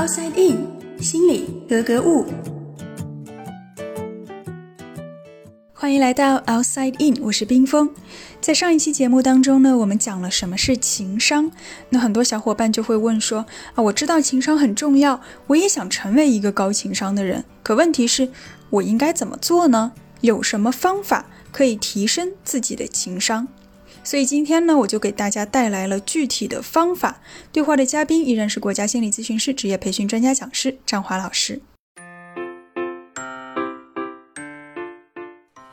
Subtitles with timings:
[0.00, 0.66] Outside In，
[1.02, 2.24] 心里格格物。
[5.74, 7.90] 欢迎来到 Outside In，我是冰峰。
[8.40, 11.52] 在上一期节目当中呢，我们讲了什么是情商。
[11.90, 13.44] 那很多小伙伴就会问说
[13.74, 17.44] 啊，我知道情商很重要，我也想成为一个高情商的人。
[17.62, 18.30] 可问题是，
[18.70, 19.92] 我应该怎么做呢？
[20.22, 23.46] 有什么方法可以提升自己的情商？
[24.02, 27.18] 所以今天呢，我就给大家带来了具体的方法。
[27.52, 31.60] 对话的嘉宾依然是国家心理咨询师职业培训专家讲师张华老师。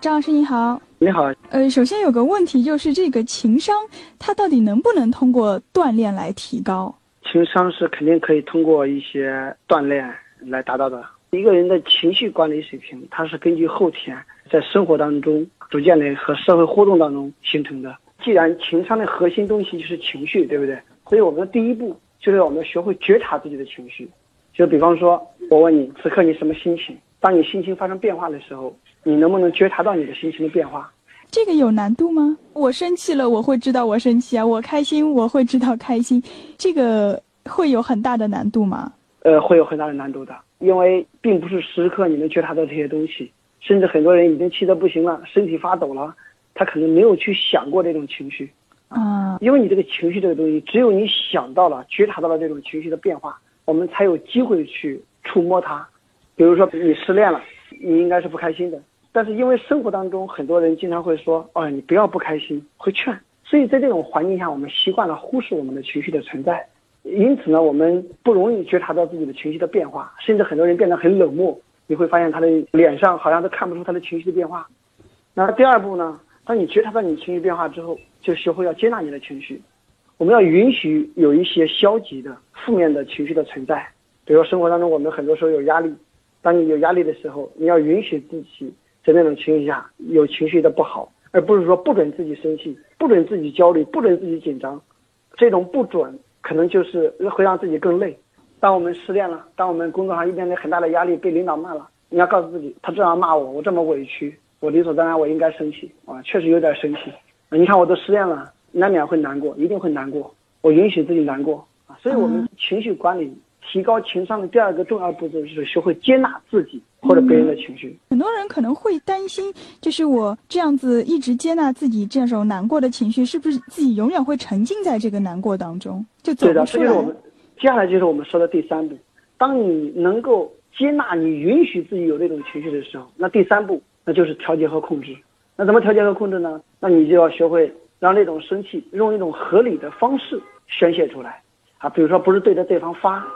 [0.02, 1.34] 张老师你好，你好。
[1.50, 3.76] 呃，首先有个问题就是这个情商，
[4.20, 6.94] 它到底能不能通过锻炼来提高？
[7.23, 11.03] 情商是肯定可以通过一些锻炼来达到的。
[11.31, 14.16] 一个人的情绪管理水平，它是根据后天
[14.52, 17.95] 在生活当中逐渐的和社会互动当中形成的。
[18.27, 20.77] 既然情商的核心东西就是情绪，对不对？
[21.08, 24.05] 所以我们的第一步就是我们学会觉察自己的情绪。
[24.53, 26.98] 就比方说，我问你，此刻你什么心情？
[27.22, 30.92] 当你心情发生变化的时候，你能不能觉察到你的心情的变化？
[31.31, 32.38] 这个有难度吗？
[32.52, 36.22] 我生气了，我会知道我生气啊；我开心，我会知道开心。
[36.58, 38.92] 这个会有很大的难度吗？
[39.22, 46.14] 呃，会有很大的难度的，因为并不是时刻你能觉察到这些东西，甚至很多人已经气得不行了，身体发抖了。
[46.58, 48.52] 他可能没有去想过这种情绪，
[48.89, 55.88] 啊，因为你这个情绪这个东西，只有你想到了、觉察到了这种情绪的变化，我们才有机会去触摸它。
[56.36, 57.41] 比如说你失恋了，
[57.80, 66.67] 你应该是不开心的，但是因为生活当中很多人经常会说，哦，你不要不开心，会劝，所以在这种环境下，我们习惯了忽视我们的情绪的存在，
[67.03, 74.67] 因此呢，我们不容易觉察到自己的情绪的变化，甚至很多人变得很冷漠，你会发现他的脸上好像都看不出他的情绪的变化。
[75.33, 76.19] 那第二步呢？
[76.48, 79.62] 当你觉察到你情绪变化之后，就学会要接纳你的情绪。
[80.17, 83.86] 我们要允许有一些消极的、负面的情绪的存在。
[84.23, 85.94] 比如生活当中，我们很多时候有压力。
[86.42, 88.73] 当你有压力的时候，你要允许自己
[89.04, 94.82] 在那种情绪下有情绪的不好，而不是说不准自己生气、不准自己焦虑、不准自己紧张。
[95.36, 98.17] 这种不准可能就是会让自己更累。
[98.61, 104.33] 当我们失恋了，当我们工作上遇见很大的压力，被领导骂了，你要告诉自己，他这样骂我，我这么委屈。
[104.60, 107.00] 我理所当然，我应该生气啊，确实有点生气。
[107.52, 110.34] 你看，我都失恋了，难免会难过，一定会难过。
[110.62, 111.98] 我允许自己难过啊。
[112.02, 113.32] 所以，我们情绪管理、
[113.62, 117.98] 提高情商的第二个重要步骤就是学会接纳自己或者别人的情绪。
[118.10, 126.66] 很多人可能会担心，就是我这样子一直接纳自己这种难过的情绪，是不是自己永远会沉浸在这个难过当中，就走不出来？
[126.66, 127.16] 对的，这就是我们
[127.60, 128.98] 接下来就是我们说的第三步。
[129.38, 133.81] 当你能够接纳、你允许自己有这种情绪的时候，那第三步。
[134.07, 135.13] 那就是调节和控制，
[135.57, 136.62] 那怎么调节和控制呢？
[136.80, 137.69] 那你就要学会
[138.00, 141.42] 让这种生气用一种合理的方式宣泄出来，
[141.80, 143.28] 啊，比如说不是对着对方发，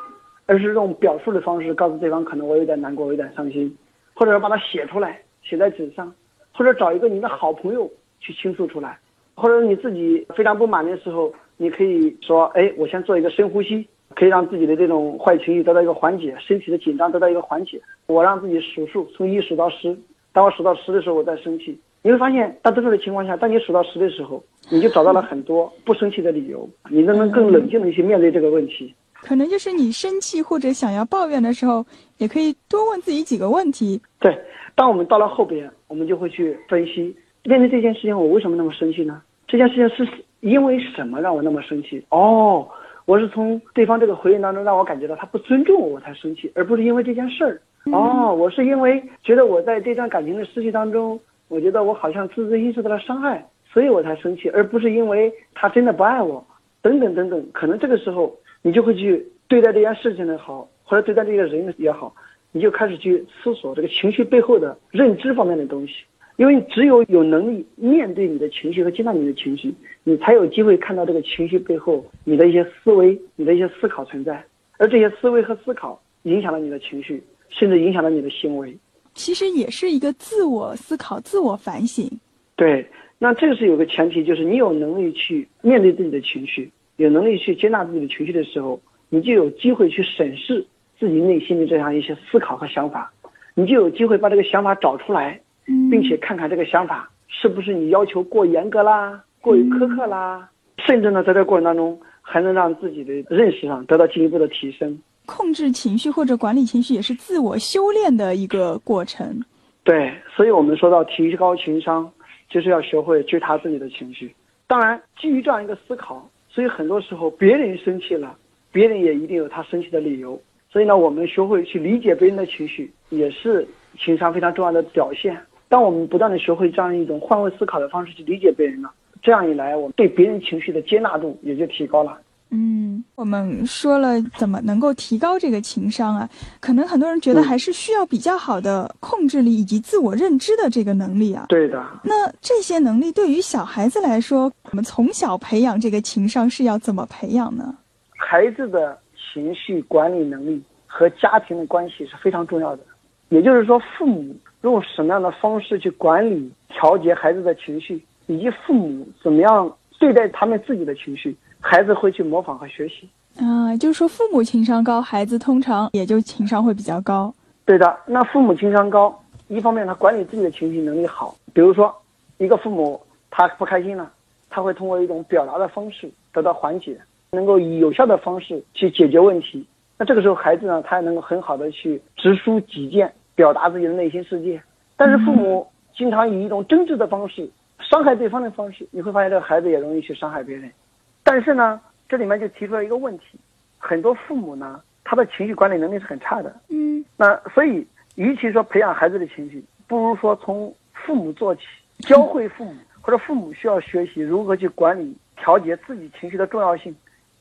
[0.46, 3.78] 而是用表述的方式告诉对方，可能我有点难过，我有点伤心，
[4.14, 6.10] 或者是把它写出来，写在纸上，
[6.54, 8.98] 或者找一个你的好朋友去倾诉出来，
[9.36, 17.82] 或者你自己非常不满的时候，你可以说，哎，我先做一个深呼吸，可以让自己的这种坏情绪得到一个缓解，身体的紧张得到一个缓解。
[18.08, 19.98] 我让自己数数，从一数到十。
[20.34, 21.80] 当我数到十的时候，我在生气。
[22.04, 28.94] 你会发现，大多数的情况下，当你数到十的时候，你就找到了很多不生气的理由，你都能更冷静的去面对这个问题。
[29.14, 31.86] 可能就是你生气或者想要抱怨的时候，
[32.18, 34.02] 也可以多问自己几个问题。
[34.20, 34.36] 对，
[34.74, 39.22] 当我们到了后边，我们就会去分析，面对这件事情，我为什么那么生气呢？
[39.48, 42.04] 这件事情是因为什么让我那么生气？
[42.10, 42.68] 哦，
[43.06, 47.62] 我是从对方这个回应当中让我感觉到他不尊重我，我才生气，而不是因为这件事儿。
[47.86, 56.46] 哦，我是因为觉得我在这段感情的失去当中，我觉得我好像自尊心受到了伤害，所以我才生气，而不是因为他真的不爱我，
[56.82, 57.44] 等等等等。
[57.52, 62.14] 可能这个时候你就会去对待这件事情的好，或者对待这个人也好，
[62.52, 65.94] 你就开始去思索这个情绪背后的认知方面的东西。
[66.38, 74.44] 因为只有有能力面对你的情绪和接纳你的情绪，你才有机会看到这个情绪背后你的一些思维、你的一些思考存在，
[74.78, 77.22] 而这些思维和思考影响了你的情绪。
[77.52, 78.76] 甚至影响了你的行为，
[79.14, 82.10] 其实也是一个自我思考、自我反省。
[82.56, 82.86] 对，
[83.20, 90.66] 那这个是有个前提，就是你有能力去面对自己的情绪，有能力去接纳自己的情绪的时候，你就有机会去审视
[91.00, 93.12] 自己内心的这样一些思考和想法，
[93.54, 104.98] 你就有机会把这个想法找出来，并且看看这个想法是不是你要求过严格啦、过于苛刻啦，甚至呢，在这个过程当中还能让自己的认识上得到进一步的提升。
[105.32, 109.42] 控制情绪或者管理情绪也是自我修炼的一个过程。
[109.86, 112.12] 对，所以我们说到提高情商，
[112.50, 114.36] 就是要学会觉察自己的情绪。
[114.68, 118.36] 当然，基于这样一个思考，所以很多时候别人生气了，
[118.74, 120.40] 别人也一定有他生气的理由。
[120.70, 123.66] 所以呢，我们学会去理解别人的情绪，也是
[123.98, 125.38] 情商非常重要的表现。
[125.70, 128.92] 当我们不断的学会这样一种换位思考的方式去理解别人了，
[129.22, 132.20] 这样一来，我们对别人情绪的接纳度也就提高了。
[132.54, 136.30] 嗯，我们说了怎么能够提高这个情商啊？
[136.60, 141.46] 可能很多人觉得还是需要比较好的控制力以及自我认知的这个能力啊。
[141.48, 141.82] 对的。
[142.04, 147.74] 那这些能力对于小孩子来说，我们从小培养这个情商是要怎么培养呢？
[148.18, 152.84] 孩子的情绪管理能力和家庭的关系是非常重要的。
[153.30, 161.34] 也就是说，父母用什么样的方式去管理、调节孩子的情绪，以及父母怎么样对待他们自己的情绪。
[161.62, 167.34] 孩子会去模仿和学习，啊，就是说父母情商高，孩子通常也就情商会比较高。
[167.64, 169.18] 对的，那父母情商高，
[169.48, 171.96] 一方面他管理自己的情绪能力好，比如说，
[172.40, 173.00] 一个父母
[173.30, 174.12] 他不开心了，
[174.50, 177.00] 他会通过一种表达的方式得到缓解，
[177.32, 179.66] 能够以有效的方式去解决问题。
[179.98, 184.62] 那这个时候孩子呢，他也能够很好的去直抒己见，表达自己的内心世界。
[184.98, 185.66] 但是父母
[185.96, 187.50] 经常以一种争执的方式
[187.80, 190.70] 伤害对方的方式，你会发现这个孩子也容易去伤害别人。
[191.24, 191.80] 但是呢，
[192.10, 193.40] 这里面就提出了一个问题，
[193.78, 196.54] 很多父母呢，他的情绪管理能力是很差的。
[196.70, 197.86] 嗯，那所以，
[198.16, 201.62] 与其说培养孩子的情绪，不如说从父母做起，
[202.00, 206.96] 教会父母，或者父母需要学习如何去管理、调节自己情绪的重要性，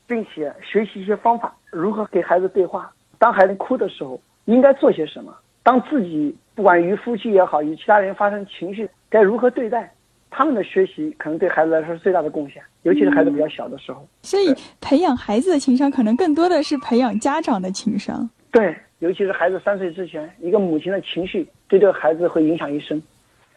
[0.07, 2.91] 并且学习一些方法，如何给孩子对话。
[3.17, 5.35] 当孩子哭的时候，应该做些什么？
[5.63, 9.91] 当自己不管与夫妻也好，与其他人发生情绪，该如何对待？
[10.31, 14.07] 他们的学习可能对孩子来说是最大的贡献，尤其是孩子比较小的时候。
[14.23, 18.27] 所以，培养孩子的情商，可能更多的是培养家长的情商。
[18.49, 22.99] 对，尤其是孩子三岁之前，一个母亲的情绪对这个孩子会影响一生。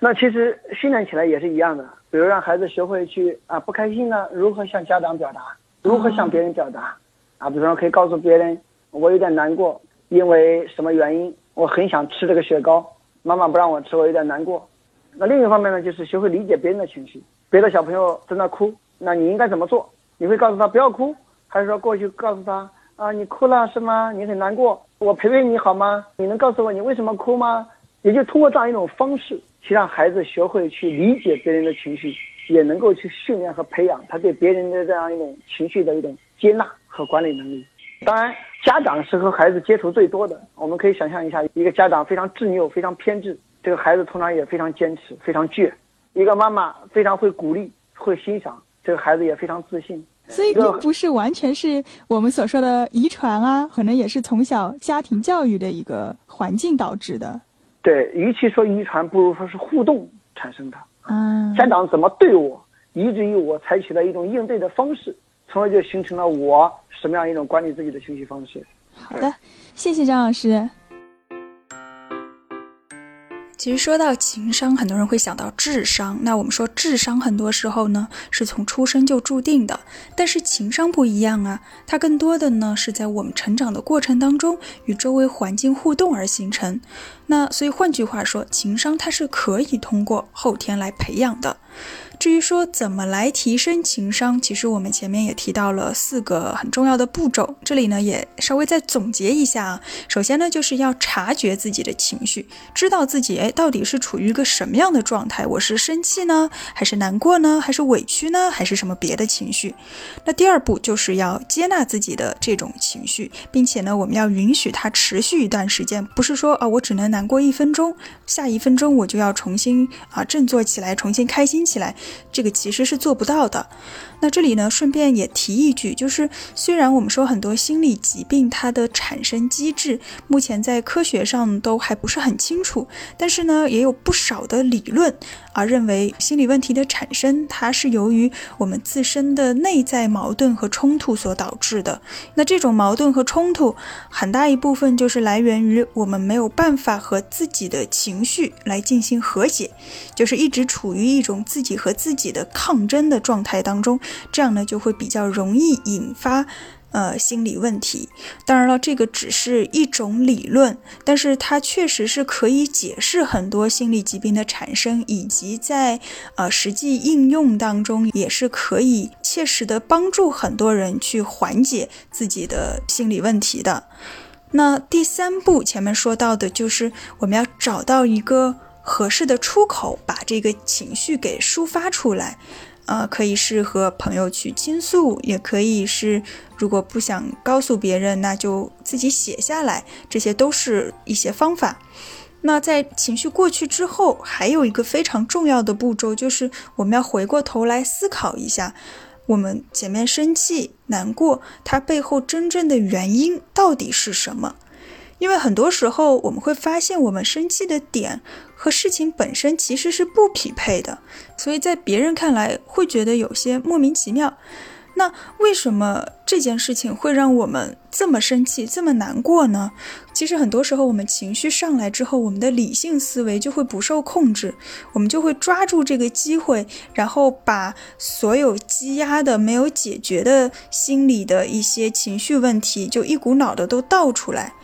[0.01, 5.41] 那其实训练起来也是一样的，比如让孩子学会去啊不开心呢，如何向家长表达，
[5.83, 6.95] 如何向别人表达，
[7.39, 8.61] 啊，比如说可以告诉别人，
[8.91, 12.85] 我有点难过，因为什么原因，我很想吃这个雪糕，
[13.23, 14.69] 妈妈不让我吃，我有点难过。
[15.17, 17.23] 那另一方面呢，就是学会理解别人的情绪。
[17.51, 19.89] 别的小朋友在那哭，那你应该怎么做？
[20.19, 21.15] 你会告诉他不要哭，
[21.47, 24.13] 还是说过去告诉他啊，你哭了是吗？
[24.13, 26.05] 你很难过，我陪陪你好吗？
[26.17, 27.67] 你能告诉我你为什么哭吗？
[28.03, 32.13] 也就通过这样一种方式，去让孩子学会去理解别人的情绪，
[32.49, 37.65] 也能够去训练和培养他对别人的这样一种情绪的一种接纳和管理能力。
[38.05, 43.39] 当然，家长是和孩子接触最多的，我们可以想象一下，一个家长非常执拗、非常偏执。
[43.65, 45.73] 这个孩子通常也非常坚持，非常倔。
[46.13, 50.07] 一个妈妈非常会鼓励，会欣赏，这个孩子也非常自信。
[50.29, 57.41] 所以并不是完全是我们所说的遗传啊，可能也是从小家庭教育的一个环境导致的。
[57.83, 60.77] 对，与其说遗传，不如说是互动产生的。
[61.09, 62.63] 嗯，家长怎么对我，
[62.93, 65.15] 以至于我采取了一种应对的方式，
[65.49, 68.65] 从而就形成了我什么样一种管理自己的情绪方式。
[68.95, 69.35] 好的，
[69.75, 70.69] 谢谢张老师。
[73.65, 76.19] 其实说到情商，很多人会想到智商。
[76.21, 79.81] 那我们说智商很多时候呢是从出生就注定的，
[80.15, 86.79] 但是情商不一样啊，它更多的呢是在我们成长的过程当中与周围环境互动而形成。
[87.29, 91.57] 那所以换句话说，情商它是可以通过后天来培养的。
[92.19, 99.81] 至于说怎么来提升情商，其实我们前面也提到了四个很重要的步骤，这里呢也稍微再总结一下啊。
[100.09, 109.75] 首先呢，就是要察觉自己的情绪，知道自己哎到底是处于一个什么样的状态，我是生气呢，还是难过呢，还是委屈呢，还是什么别的情绪？
[110.25, 117.95] 那第二步就是要接纳自己的这种情绪，并且呢，我们要允许它持续一段时间，不是说啊我只能难过一分钟，
[118.27, 121.95] 下一分钟我就要重新啊振作起来，重新开心起来。
[122.33, 123.69] 这个其实是做不到的。
[124.21, 135.15] 那这里呢，顺便也提一句，就是虽然我们说很多心理疾病它的产生机制目前在科学上都还不是很清楚，但是呢，也有不少的理论
[135.55, 142.03] 而认为心理问题的产生它是由于我们自身的内在矛盾和冲突所导致的。
[142.35, 143.75] 那这种矛盾和冲突
[144.11, 149.71] 很大一部分就是来源于我们没有办法和自己的情绪来进行和解，
[150.15, 153.99] 就是一直处于一种自己和自己的抗争的状态当中。
[154.33, 156.45] 这样呢，就会比较容易引发，
[156.95, 158.09] 呃，心理问题。
[158.47, 165.99] 当然了，这个只是一种理论，但是它确实是可以解释很多心理疾病的产生，以及在
[166.37, 173.89] 呃实际应用当中也是可以切实的帮助很多人去缓解自己的心理问题的。
[174.53, 182.39] 那第三步前面说到的就是我们要找到一个合适的出口，把这个情绪给抒发出来。
[182.87, 186.23] 呃，可以是和朋友去倾诉，也可以是
[186.57, 191.79] 如果不想告诉别人，那就自己写下来，这些都是一些方法。
[192.43, 198.75] 那在情绪过去之后，还有一个非常重要的步骤，就是我们要回过头来思考一下，
[199.25, 204.57] 我们前面生气、难过，它背后真正的原因到底是什么？
[205.21, 208.21] 因为很多时候我们会发现，我们生气的点
[208.65, 210.99] 和事情本身其实是不匹配的，
[211.37, 214.39] 所以在别人看来会觉得有些莫名其妙。
[214.95, 219.73] 那为什么这件事情会让我们这么生气、这么难过呢？
[220.15, 224.55] 其实很多时候，我们情绪上来之后，我们的理性思维就会不受控制，
[224.95, 234.55] 我们就会抓住这个机会，然后把所有积压的、没有解决的心理的一些情绪问题，就一股脑的都倒出来。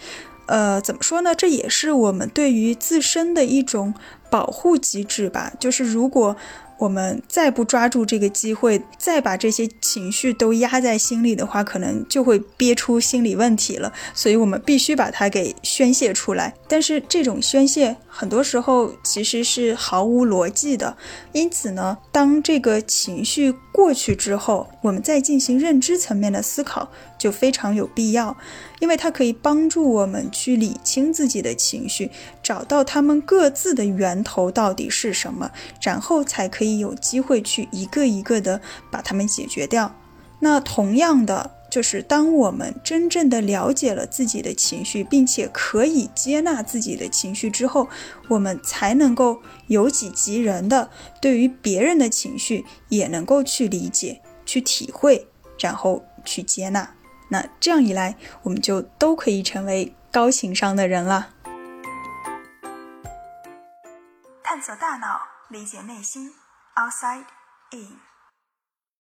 [0.51, 1.35] 呃，怎么说呢？
[1.35, 3.95] 这也是我们对于自身的一种
[4.29, 5.53] 保护机制吧。
[5.59, 6.37] 就是如果。
[6.81, 13.93] 我们再不抓住这个机会，再把这些情绪都压在心里的话，可能就会憋出心理问题了。
[14.15, 16.55] 所以，我们必须把它给宣泄出来。
[16.67, 20.97] 但是，这种宣泄很多时候其实是毫无逻辑的。
[21.33, 28.35] 因此呢，当这个情绪过去之后，我们再进行认知层面的思考，就非常有必要。
[28.79, 32.11] 因为它可以帮助我们去理清自己的情绪，
[32.43, 35.51] 找到他们各自的源头到底是什么，
[35.83, 38.61] 然后才可以以有机会去一个一个的
[38.91, 39.95] 把它们解决掉。
[40.43, 47.89] 那同样的，就是当我们真正的了解了自己的情绪，并且可以接纳自己的情绪之后，
[48.29, 56.95] 我们才能够由己及人的对于别人的情绪也能够去理解、去体会，然后去接纳。
[57.29, 61.35] 那这样一来，我们就都可以成为高情商的人了。
[64.43, 66.33] 探索大脑，理解内心
[66.81, 67.27] ，Outside
[67.75, 68.10] In。